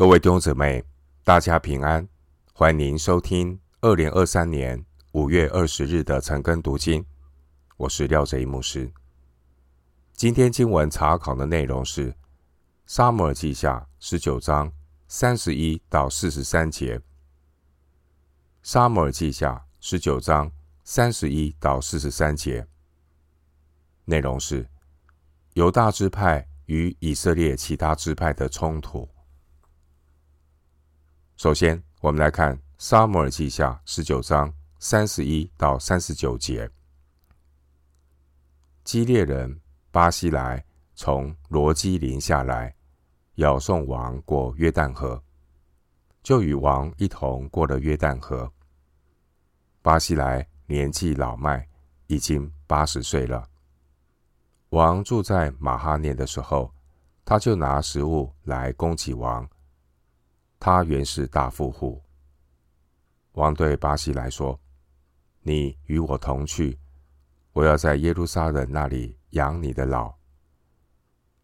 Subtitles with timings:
[0.00, 0.82] 各位弟兄姊妹，
[1.24, 2.08] 大家平安，
[2.54, 7.04] 欢迎收听二零二三年五月二十日的晨更读经。
[7.76, 8.90] 我是廖哲一牧师。
[10.14, 12.12] 今天经文查考的内容是
[12.86, 14.72] 《撒母耳记下》十九章
[15.06, 16.98] 三十一到四十三节，
[18.62, 19.52] 《撒母耳记下》
[19.86, 20.50] 十九章
[20.82, 22.66] 三十一到四十三节
[24.06, 24.66] 内容是
[25.52, 29.06] 犹大支派与以色列其他支派的冲突。
[31.42, 36.70] 首先，我们来看《撒母耳记下》十九章三十一到三十九节。
[38.84, 39.58] 基列人
[39.90, 40.62] 巴西莱
[40.94, 42.74] 从罗基林下来，
[43.36, 45.18] 要送王过约旦河，
[46.22, 48.52] 就与王一同过了约旦河。
[49.80, 51.66] 巴西莱年纪老迈，
[52.08, 53.48] 已经八十岁了。
[54.68, 56.70] 王住在马哈念的时候，
[57.24, 59.48] 他就拿食物来供给王。
[60.60, 62.00] 他原是大富户。
[63.32, 64.60] 王对巴西来说
[65.42, 66.78] ：“你与我同去。”
[67.52, 70.14] 我要在耶路撒冷那里养你的老。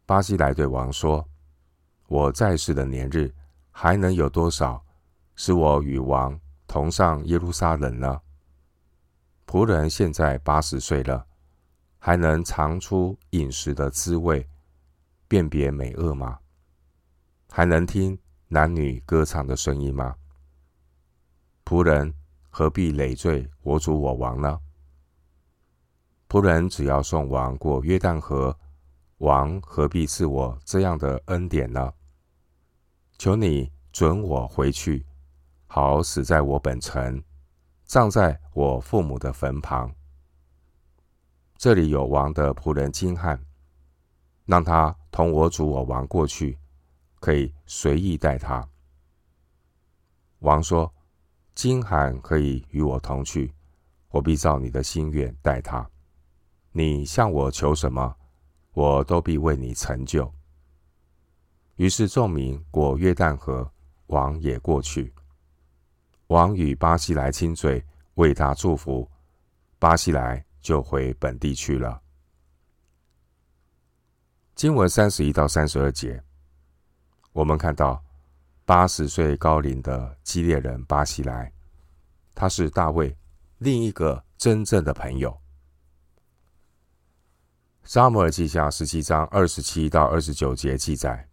[0.05, 1.29] 巴西来对王说
[2.07, 3.35] ：“我在世的年日
[3.73, 4.85] 还能有多少，
[5.35, 8.21] 使我与王同上耶路撒冷呢？
[9.47, 11.27] 仆人现在八十岁了，
[11.99, 14.49] 还能尝出饮食的滋味，
[15.27, 16.39] 辨别美恶吗？
[17.51, 18.17] 还能听
[18.49, 20.15] 男女歌唱的声音吗？
[21.65, 22.15] 仆人
[22.49, 24.61] 何必累赘我主我王呢？”
[26.29, 28.57] 仆人只要送王过约旦河，
[29.19, 31.93] 王何必赐我这样的恩典呢？
[33.19, 35.07] 求你准我回去，
[35.67, 37.23] 好死在我本城，
[37.85, 39.93] 葬在我父母的坟旁。
[41.57, 43.41] 这里有王的仆人金汉，
[44.45, 46.59] 让他同我主我王过去，
[47.21, 48.69] 可以随意待他。
[50.41, 50.93] 王说
[51.55, 53.53] ：“金罕可以与我同去，
[54.11, 55.89] 我必照你的心愿待他。”
[56.73, 58.15] 你向我求什么，
[58.73, 60.31] 我都必为你成就。
[61.77, 63.71] 于是众民过约旦河，
[64.09, 65.13] 王也过去。
[66.27, 67.83] 王与巴西莱亲嘴，
[68.15, 69.11] 为他祝福。
[69.79, 72.03] 巴西莱就回本地去了。
[74.55, 76.23] 经文三十一到三十二节，
[77.37, 78.03] 我们看到
[78.65, 81.53] 八十岁高龄的基列人巴西莱，
[82.35, 83.15] 他是大卫
[83.59, 85.39] 另一个真正的朋友。
[87.85, 91.29] 撒母耳记下十七章二十七到二十九节记载，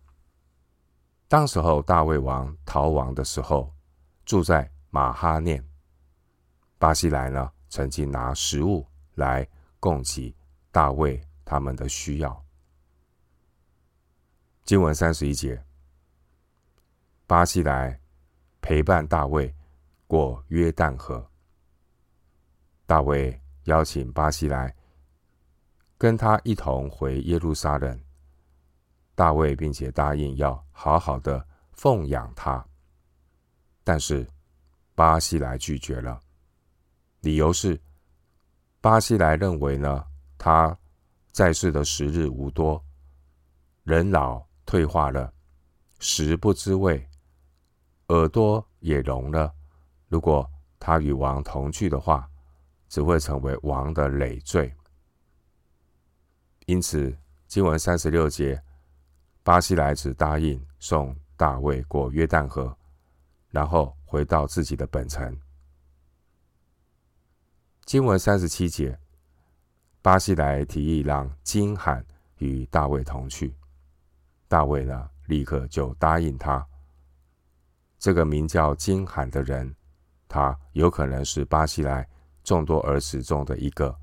[1.29, 3.73] 当时候大卫王逃亡的时候，
[4.25, 5.65] 住在马哈念。
[6.77, 8.85] 巴西莱呢，曾经拿食物
[9.15, 9.47] 来
[9.79, 10.35] 供给
[10.69, 12.43] 大卫他们的需要。
[14.65, 15.63] 经文三十一节，
[17.25, 17.99] 巴西莱
[18.61, 19.53] 陪伴大卫
[20.07, 21.25] 过约旦河。
[22.85, 24.73] 大卫邀请巴西莱。
[25.95, 27.97] 跟他一同回耶路撒冷，
[29.15, 32.65] 大卫并且答应要好好的奉养他，
[33.85, 34.27] 但是
[34.95, 36.19] 巴西莱拒绝了，
[37.21, 37.79] 理由是
[38.81, 40.05] 巴西莱认为呢，
[40.37, 40.77] 他
[41.31, 42.83] 在世的时日无多，
[43.83, 45.33] 人老退化了，
[45.99, 47.07] 食不知味，
[48.07, 49.53] 耳朵也聋了，
[50.07, 50.49] 如果
[50.79, 52.29] 他与王同去的话，
[52.89, 54.73] 只会成为王的累赘。
[56.65, 58.61] 因此，经文三十六节，
[59.41, 62.77] 巴西莱只答应送大卫过约旦河，
[63.49, 65.39] 然后回到自己的本城。
[67.85, 68.97] 经文三十七节，
[70.01, 72.05] 巴西莱提议让金罕
[72.37, 73.55] 与大卫同去，
[74.47, 76.65] 大卫呢，立刻就答应他。
[78.03, 79.73] 这个名叫金罕的人，
[80.27, 82.05] 他有可能是巴西来
[82.43, 83.97] 众多儿子中的一个。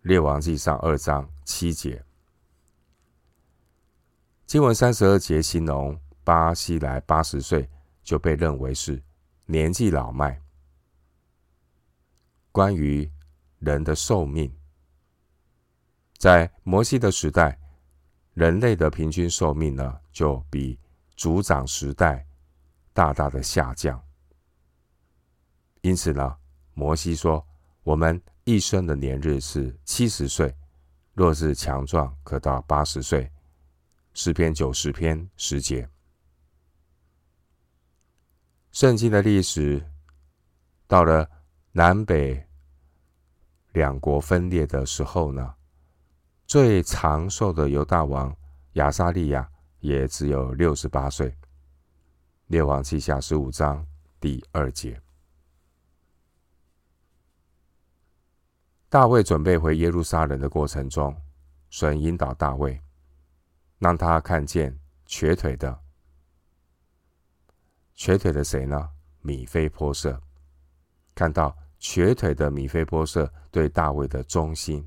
[0.00, 2.02] 列王记上二章七节，
[4.46, 7.68] 经文三十二节形容巴西来八十岁
[8.02, 9.02] 就被认为是
[9.44, 10.40] 年纪老迈。
[12.50, 13.12] 关于
[13.58, 14.50] 人的寿命，
[16.16, 17.58] 在摩西的时代，
[18.32, 20.80] 人类的平均寿命呢，就比
[21.14, 22.26] 族长时代
[22.92, 24.02] 大大的下降。
[25.80, 26.36] 因此呢，
[26.74, 27.46] 摩西说
[27.82, 28.20] 我们。
[28.44, 30.52] 一生的年日是七十岁，
[31.12, 33.30] 若是强壮，可到八十岁。
[34.12, 35.88] 诗篇九十篇十节。
[38.72, 39.86] 圣经的历史
[40.88, 41.30] 到了
[41.70, 42.44] 南北
[43.72, 45.54] 两国分裂的时候呢，
[46.46, 48.34] 最长寿的犹大王
[48.72, 49.48] 亚撒利亚
[49.78, 51.32] 也只有六十八岁，
[52.50, 53.86] 列王记下十五章
[54.18, 55.00] 第二节。
[58.88, 61.16] 大卫准备回耶路撒冷的过程中，
[61.68, 62.82] 神引导大卫，
[63.78, 64.76] 让他看见
[65.06, 65.80] 瘸腿的。
[67.94, 68.90] 瘸腿的谁呢？
[69.20, 70.20] 米非波设。
[71.14, 74.84] 看到瘸腿的米非波设对大卫的忠心，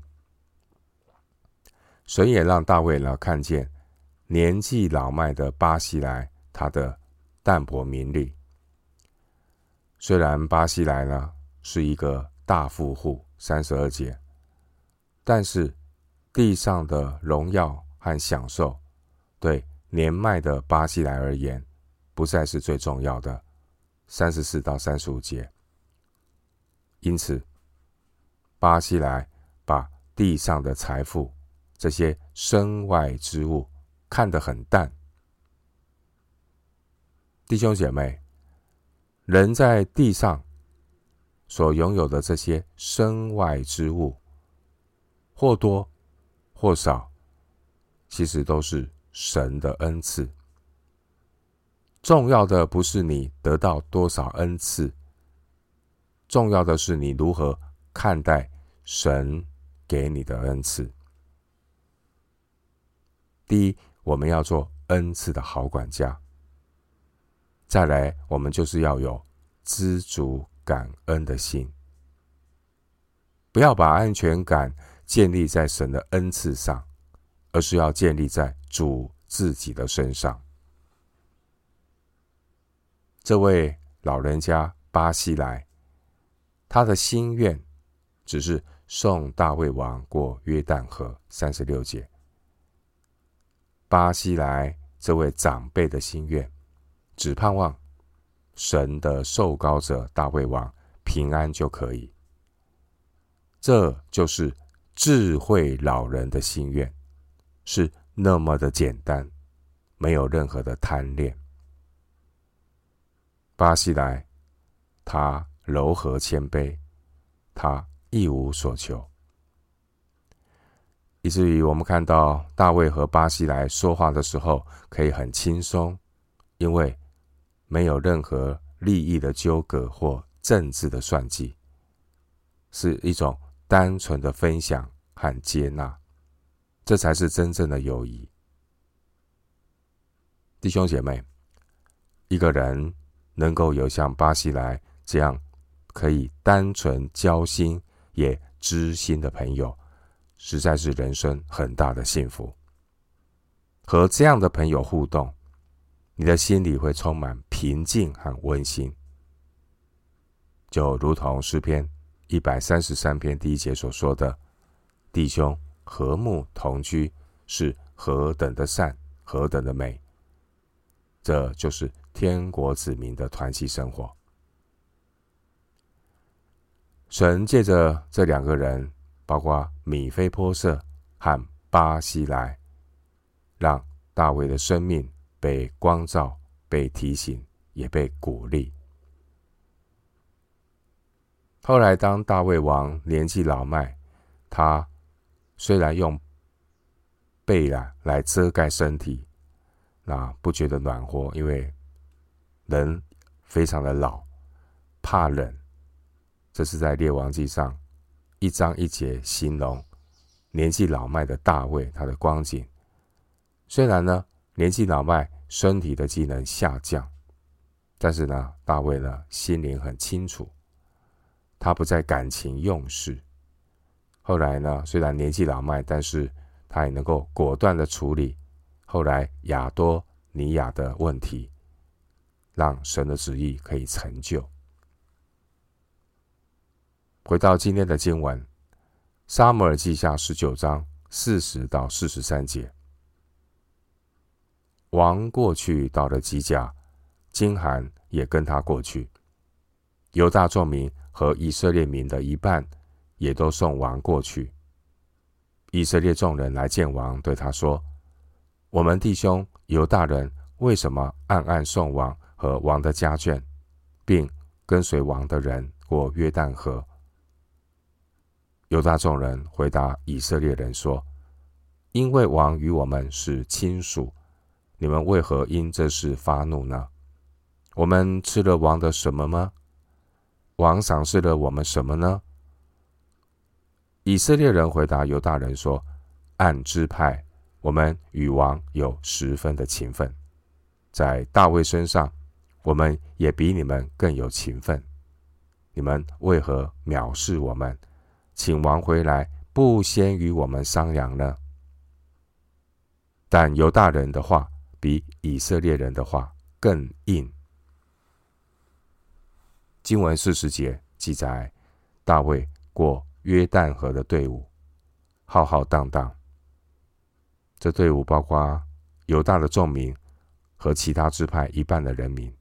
[2.04, 3.72] 神也让大卫呢看见
[4.26, 7.00] 年纪老迈的巴西莱他的
[7.44, 8.34] 淡泊名利。
[9.98, 11.30] 虽然巴西莱呢
[11.62, 14.18] 是一个大富户，三十二节，
[15.22, 15.72] 但是
[16.32, 18.74] 地上的荣耀和享受，
[19.38, 21.62] 对年迈的巴西莱而言，
[22.14, 23.44] 不再是最重要的，
[24.06, 25.46] 三十四到三十五节。
[27.00, 27.44] 因此，
[28.58, 29.28] 巴西莱
[29.66, 29.86] 把
[30.16, 31.30] 地上的财富、
[31.76, 33.68] 这些身外之物
[34.08, 34.90] 看得很淡。
[37.46, 38.18] 弟兄姐妹，
[39.26, 40.42] 人在地上
[41.46, 44.16] 所拥有的这些身外之物，
[45.34, 45.86] 或多
[46.54, 47.12] 或少，
[48.08, 50.26] 其实都是神的恩赐。
[52.02, 54.90] 重要的不是你得到多少恩赐，
[56.26, 57.58] 重要的是你如何
[57.92, 58.50] 看待
[58.84, 59.44] 神
[59.86, 60.90] 给你的恩赐。
[63.46, 66.18] 第一，我们要做恩赐的好管家；
[67.66, 69.20] 再来，我们就是要有
[69.64, 71.72] 知足感恩的心，
[73.50, 74.74] 不要把安全感
[75.04, 76.86] 建立在神的恩赐上，
[77.52, 80.40] 而是要建立在主自己的身上。
[83.22, 85.66] 这位老人家巴西莱，
[86.68, 87.60] 他的心愿
[88.24, 91.18] 只是送大卫王过约旦河。
[91.28, 92.08] 三十六节，
[93.88, 96.48] 巴西莱这位长辈的心愿，
[97.16, 97.74] 只盼望
[98.54, 100.72] 神的受膏者大卫王
[101.04, 102.12] 平安就可以。
[103.60, 104.54] 这就是
[104.94, 106.92] 智慧老人的心愿，
[107.64, 109.28] 是那么的简单，
[109.96, 111.36] 没有任何的贪恋。
[113.56, 114.24] 巴西莱，
[115.04, 116.76] 他柔和谦卑，
[117.54, 119.04] 他一无所求，
[121.22, 125.98] 以至于我们看到大卫和巴西莱说话的时候可以很轻松，
[126.58, 126.96] 因为
[127.66, 131.56] 没有任何利益的纠葛或政治的算计，
[132.70, 135.96] 是一种单纯的分享和接纳，
[136.84, 138.28] 这才是真正的友谊。
[140.60, 141.22] 弟兄姐妹，
[142.28, 142.94] 一个人。
[143.36, 145.36] 能够有像巴西莱这样
[145.88, 147.82] 可以单纯交心
[148.12, 149.76] 也知心的朋友，
[150.36, 152.54] 实在是人生很大的幸福。
[153.86, 155.34] 和这样的朋友互动，
[156.14, 158.94] 你的心里会充满平静和温馨，
[160.68, 161.88] 就如同诗篇
[162.26, 164.38] 一百三十三篇第一节所说的
[165.10, 167.10] ：“弟兄和睦同居
[167.46, 169.98] 是何等的善，何等的美。”
[171.24, 171.90] 这就是。
[172.12, 174.14] 天国子民的团契生活，
[177.08, 178.88] 神借着这两个人，
[179.26, 180.80] 包括米非波设
[181.18, 182.56] 和巴西莱，
[183.58, 185.10] 让大卫的生命
[185.40, 186.38] 被光照、
[186.68, 187.44] 被提醒，
[187.74, 188.72] 也被鼓励。
[191.62, 193.96] 后来，当大卫王年纪老迈，
[194.48, 194.88] 他
[195.56, 196.18] 虽然用
[197.44, 199.26] 被啊来遮盖身体，
[200.02, 201.72] 那不觉得暖和，因为。
[202.66, 203.02] 人
[203.42, 204.24] 非常的老，
[205.02, 205.54] 怕冷。
[206.50, 207.78] 这是在列王记上
[208.38, 209.84] 一章一节形容
[210.50, 212.66] 年纪老迈的大卫他的光景。
[213.68, 217.06] 虽然呢年纪老迈，身体的机能下降，
[217.98, 220.50] 但是呢大卫呢心灵很清楚，
[221.58, 223.22] 他不再感情用事。
[224.22, 226.30] 后来呢虽然年纪老迈，但是
[226.68, 228.36] 他也能够果断的处理
[228.84, 231.50] 后来亚多尼亚的问题。
[232.56, 234.48] 让神的旨意可以成就。
[237.24, 238.40] 回到今天的经文，
[239.26, 242.72] 《撒母耳记下》十九章四十到四十三节。
[244.90, 246.72] 王过去到了吉甲，
[247.34, 249.06] 金韩也跟他过去。
[250.12, 252.66] 犹大众民和以色列民的一半
[253.18, 254.50] 也都送王过去。
[255.72, 257.78] 以色列众人来见王，对他说
[258.70, 263.40] ：“我们弟兄犹大人为什么暗暗送王？”和王的家眷，
[264.04, 264.28] 并
[264.66, 266.84] 跟随王的人过约旦河。
[268.68, 271.02] 犹大众人回答以色列人说
[271.92, 274.12] ：“因为王与我们是亲属，
[274.76, 276.86] 你们为何因这事发怒呢？
[277.74, 279.52] 我们吃了王的什么吗？
[280.56, 282.22] 王赏赐了我们什么呢？
[284.04, 285.84] 以色列人回答犹大人说
[286.38, 287.24] ：“按支派，
[287.60, 290.14] 我们与王有十分的情分，
[290.92, 292.08] 在大卫身上，
[292.62, 294.80] 我们也比你们更有情分。
[295.72, 297.76] 你们为何藐视我们，
[298.34, 301.36] 请王回来，不先与我们商量呢？”
[303.28, 307.28] 但犹大人的话比以色列人的话更硬。
[309.84, 311.52] 经文四十节记载，
[312.04, 314.42] 大卫过约旦河的队伍
[315.26, 316.10] 浩浩荡荡。
[317.58, 318.60] 这队伍包括
[319.06, 319.94] 犹大的众民
[320.56, 322.34] 和其他支派一半的人民，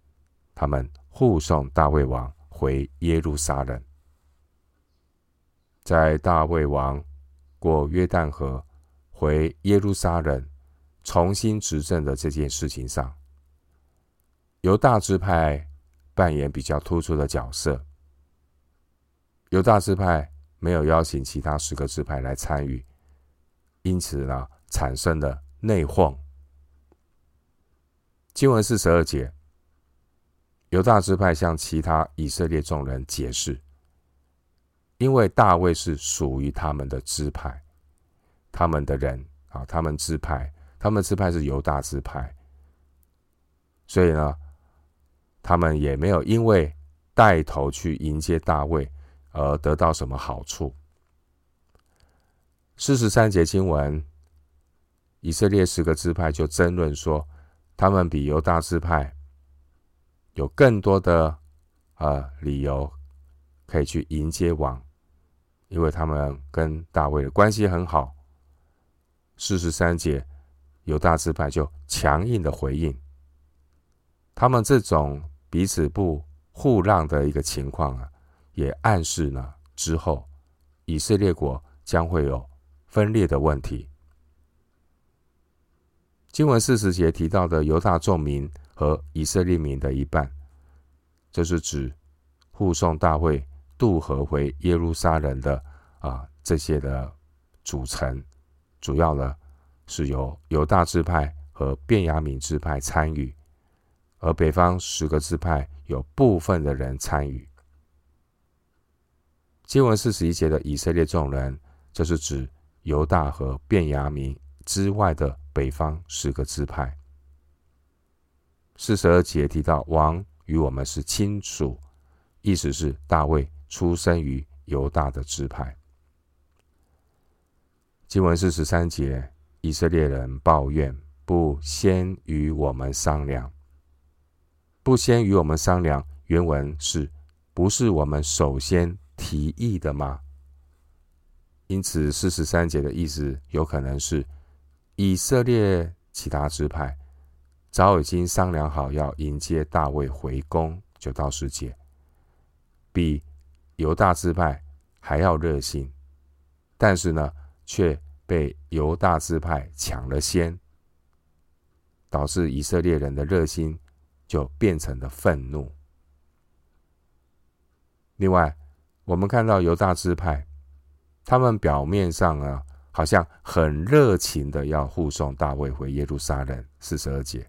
[0.55, 3.83] 他们护送大卫王回耶路撒冷。
[5.83, 7.03] 在大卫王
[7.59, 8.65] 过约旦河
[9.11, 10.49] 回耶路撒冷
[11.03, 13.13] 重新执政的这件事情上，
[14.61, 15.67] 犹大支派。
[16.13, 17.85] 扮演比较突出的角色。
[19.49, 22.83] 犹大支派没有邀请其他十个支派来参与，
[23.83, 26.17] 因此呢，产生了内讧。
[28.33, 29.31] 经文四十二节，
[30.69, 33.61] 犹大支派向其他以色列众人解释，
[34.97, 37.63] 因为大卫是属于他们的支派，
[38.51, 42.35] 他们的人啊，他们支派，他们支派是犹大支派，
[43.87, 44.35] 所以呢。
[45.43, 46.73] 他们也没有因为
[47.13, 48.89] 带头去迎接大卫
[49.31, 50.73] 而得到什么好处。
[52.77, 54.03] 四十三节经文，
[55.19, 57.27] 以色列十个支派就争论说，
[57.75, 59.13] 他们比犹大支派
[60.35, 61.37] 有更多的
[61.95, 62.89] 呃理由
[63.65, 64.81] 可以去迎接王，
[65.67, 68.15] 因为他们跟大卫的关系很好。
[69.35, 70.25] 四十三节，
[70.85, 72.97] 犹大支派就强硬的回应，
[74.33, 75.21] 他们这种。
[75.53, 76.19] 彼此不
[76.51, 78.09] 互让的一个情况啊，
[78.53, 80.27] 也暗示呢，之后
[80.85, 82.43] 以色列国将会有
[82.87, 83.87] 分裂的问题。
[86.31, 90.27] 经文四十节提到的犹大众民和以色列民的一半，
[91.31, 91.93] 这是指
[92.49, 95.63] 护送大会渡河回耶路撒冷的
[95.99, 97.13] 啊这些的
[97.63, 98.23] 组成，
[98.81, 99.35] 主要呢
[99.85, 103.31] 是由犹大支派和便雅悯支派参与。
[104.23, 107.45] 而北方十个支派有部分的人参与。
[109.65, 111.59] 经文四十一节的以色列众人，
[111.91, 112.49] 这是指
[112.83, 116.97] 犹大和便雅悯之外的北方十个支派。
[118.77, 121.77] 四十二节提到王与我们是亲属，
[122.41, 125.75] 意思是大卫出生于犹大的支派。
[128.07, 133.51] 经文四十三节，以色列人抱怨不先与我们商量。
[134.83, 137.09] 不先与我们商量，原文是
[137.53, 140.19] 不是我们首先提议的吗？
[141.67, 144.25] 因此，四十三节的意思有可能是
[144.97, 146.97] 以色列其他支派
[147.71, 151.73] 早已经商量好要迎接大卫回宫，就到十节，
[152.91, 153.23] 比
[153.77, 154.61] 犹大支派
[154.99, 155.89] 还要热心，
[156.77, 157.31] 但是呢，
[157.65, 160.59] 却被犹大支派抢了先，
[162.09, 163.79] 导致以色列人的热心。
[164.33, 165.71] 就变成了愤怒。
[168.15, 168.57] 另外，
[169.05, 170.43] 我们看到犹大支派，
[171.23, 177.47] 他们表面上啊，好像很热情的要护送大卫回耶路撒冷，四十二节。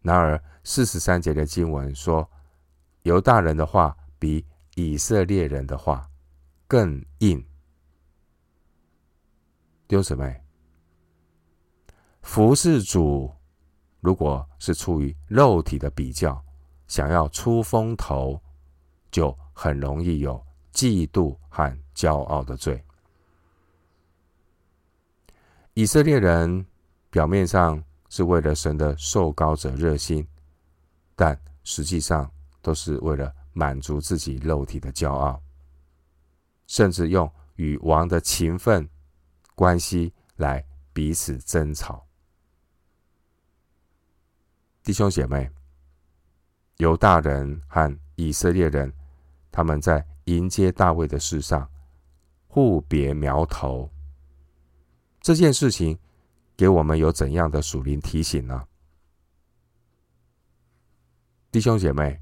[0.00, 2.26] 然而，四十三节的经文说，
[3.02, 6.08] 犹大人的话比以色列人的话
[6.66, 7.46] 更硬。
[9.86, 10.34] 丢什么，
[12.22, 13.30] 服侍主。
[14.02, 16.44] 如果是出于肉体的比较，
[16.88, 18.38] 想要出风头，
[19.12, 20.44] 就很容易有
[20.74, 22.82] 嫉妒和骄傲的罪。
[25.74, 26.66] 以色列人
[27.10, 30.26] 表面上是为了神的受高者热心，
[31.14, 32.28] 但实际上
[32.60, 35.40] 都是为了满足自己肉体的骄傲，
[36.66, 38.86] 甚至用与王的情分
[39.54, 42.04] 关系来彼此争吵。
[44.84, 45.48] 弟兄姐妹，
[46.78, 48.92] 犹大人和以色列人，
[49.52, 51.70] 他们在迎接大卫的事上
[52.48, 53.88] 互别苗头。
[55.20, 55.96] 这件事情
[56.56, 58.66] 给我们有怎样的属灵提醒呢？
[61.52, 62.20] 弟兄姐妹，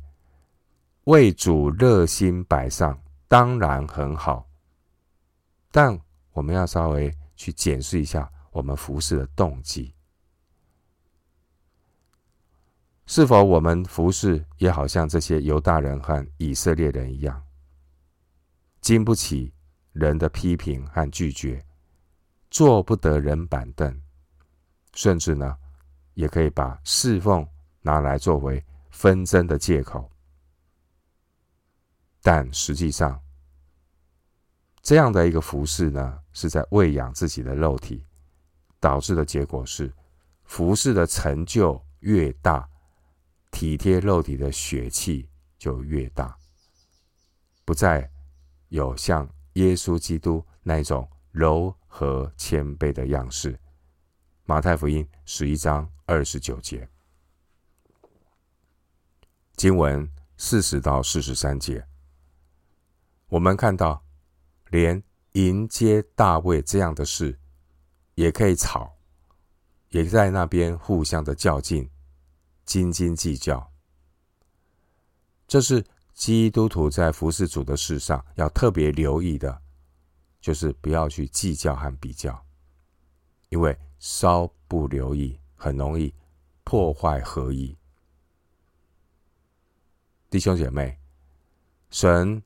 [1.05, 4.47] 为主热心摆上当然很好，
[5.71, 5.99] 但
[6.33, 9.95] 我们要稍微去检视一下我们服侍的动机。
[13.13, 17.43] 是否我们服侍也好像这些犹大人和以色列人一样，
[18.81, 19.53] 经不起
[19.93, 21.61] 人的批评和拒绝，
[22.53, 24.01] 坐不得人板凳，
[24.95, 25.57] 甚至呢，
[26.15, 27.45] 也可以把侍奉
[27.81, 30.09] 拿来作为纷争的借口。
[32.23, 33.21] 但实际上，
[34.83, 38.07] 这样的一个服侍呢，是在喂养自己的肉体，
[38.79, 39.93] 导致的结果是，
[40.45, 42.70] 服侍的成就越大。
[43.51, 45.29] 体贴肉体的血气
[45.59, 46.37] 就越大，
[47.65, 48.11] 不再
[48.69, 53.59] 有像耶稣基督那种柔和谦卑的样式。
[54.45, 56.89] 马太福音十一章二十九节，
[59.57, 61.87] 经文四十到四十三节，
[63.29, 64.05] 我们看到，
[64.71, 65.03] 连
[65.33, 67.39] 迎接大卫这样的事，
[68.15, 68.97] 也可以吵，
[69.91, 71.89] 也在那边互相的较劲。
[72.71, 73.69] 斤斤计较，
[75.49, 75.85] 这是
[76.15, 79.61] 基督徒在服侍主的事上要特别留意的，
[80.41, 82.47] 就是不要去计较和比较，
[83.49, 86.15] 因为稍不留意，很容易
[86.63, 87.77] 破坏合一。
[90.31, 90.97] 弟兄姐妹，
[91.91, 92.41] 神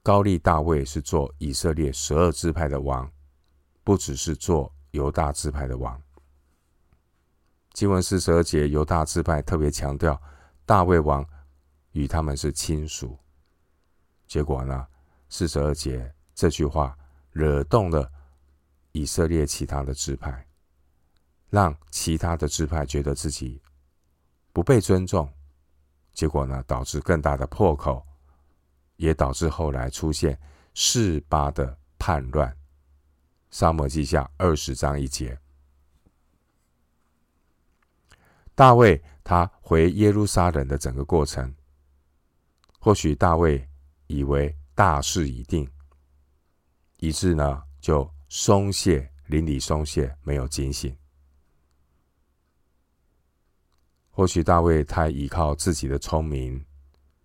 [0.00, 3.10] 高利大卫是做以色列十二支派的王，
[3.82, 6.00] 不只是做犹大支派的王。
[7.80, 10.20] 经文四十二节，犹大支派特别强调
[10.66, 11.26] 大卫王
[11.92, 13.18] 与他们是亲属。
[14.26, 14.86] 结果呢，
[15.30, 16.94] 四十二节这句话
[17.30, 18.12] 惹动了
[18.92, 20.46] 以色列其他的支派，
[21.48, 23.62] 让其他的支派觉得自己
[24.52, 25.26] 不被尊重。
[26.12, 28.06] 结果呢，导致更大的破口，
[28.96, 30.38] 也导致后来出现
[30.74, 32.54] 示巴的叛乱。
[33.50, 35.40] 撒母耳记下二十章一节。
[38.60, 41.50] 大卫他回耶路撒冷的整个过程，
[42.78, 43.66] 或许大卫
[44.06, 45.66] 以为大势已定，
[46.98, 50.94] 以致呢就松懈，邻里松懈，没有警醒。
[54.10, 56.62] 或许大卫太依靠自己的聪明，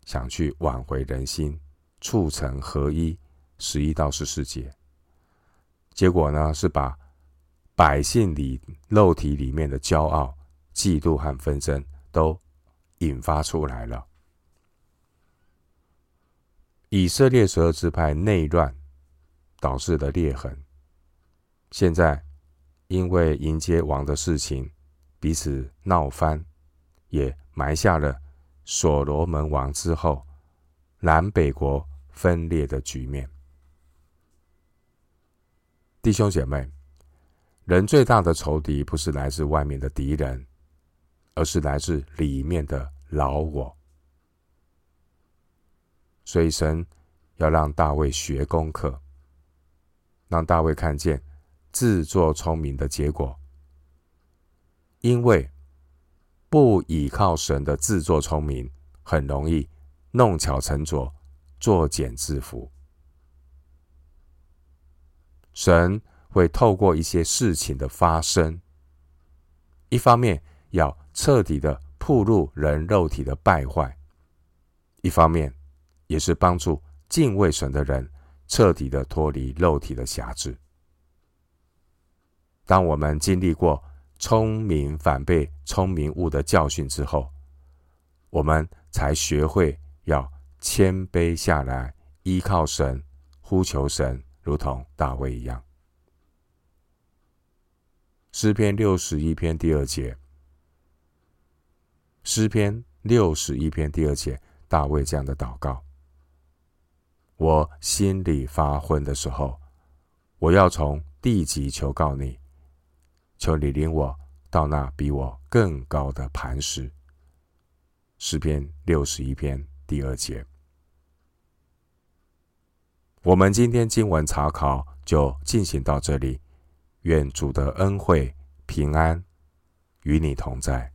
[0.05, 1.59] 想去挽回人心，
[1.99, 3.19] 促成合一，
[3.57, 4.73] 十一到十四节。
[5.93, 6.97] 结果呢是把
[7.75, 10.33] 百姓里肉体里面的骄傲。
[10.75, 12.39] 嫉妒和纷争都
[12.97, 14.05] 引发出来了。
[16.89, 18.75] 以色列十二支派内乱
[19.59, 20.63] 导致的裂痕，
[21.71, 22.23] 现在
[22.87, 24.69] 因为迎接王的事情
[25.19, 26.45] 彼此闹翻，
[27.09, 28.15] 也埋下了
[28.65, 30.25] 所罗门王之后
[30.99, 33.29] 南北国分裂的局面。
[36.01, 36.69] 弟兄姐妹，
[37.63, 40.45] 人最大的仇敌不是来自外面的敌人。
[41.35, 43.77] 而是来自里面的老我，
[46.23, 46.85] 所以神
[47.35, 49.01] 要让大卫学功课，
[50.29, 51.21] 让大卫看见
[51.73, 53.37] 自作聪明的结果，
[55.01, 55.51] 因为
[56.49, 58.71] 不倚靠神的自作聪明，
[59.03, 59.69] 很容易
[60.11, 61.13] 弄巧成拙，
[61.59, 62.69] 作茧自缚。
[65.51, 68.61] 神会透过一些事情的发生，
[69.89, 70.97] 一方面要。
[71.15, 73.97] 彻底的暴露人肉体的败坏，
[75.01, 75.51] 一方面
[76.07, 78.07] 也是帮助敬畏神的人
[78.47, 80.55] 彻底的脱离肉体的辖制。
[82.65, 83.81] 当我们经历过
[84.19, 87.31] 聪明反被聪明误的教训之后，
[88.29, 93.01] 我们才学会要谦卑下来，依靠神，
[93.39, 95.63] 呼求神，如同大卫一样。
[98.33, 100.17] 诗篇六十一篇第二节。
[102.27, 105.85] 诗篇六十一篇第二节，大卫这样的祷告：
[107.37, 109.61] 我心里发昏的时候，
[110.39, 112.39] 我要从地极求告你，
[113.37, 116.91] 求你领我到那比我更高的磐石。
[118.17, 120.43] 诗篇六十一篇第二节。
[123.21, 126.41] 我们今天经文查考就进行到这里，
[127.01, 128.33] 愿主的恩惠
[128.65, 129.23] 平安
[130.01, 130.91] 与你同在。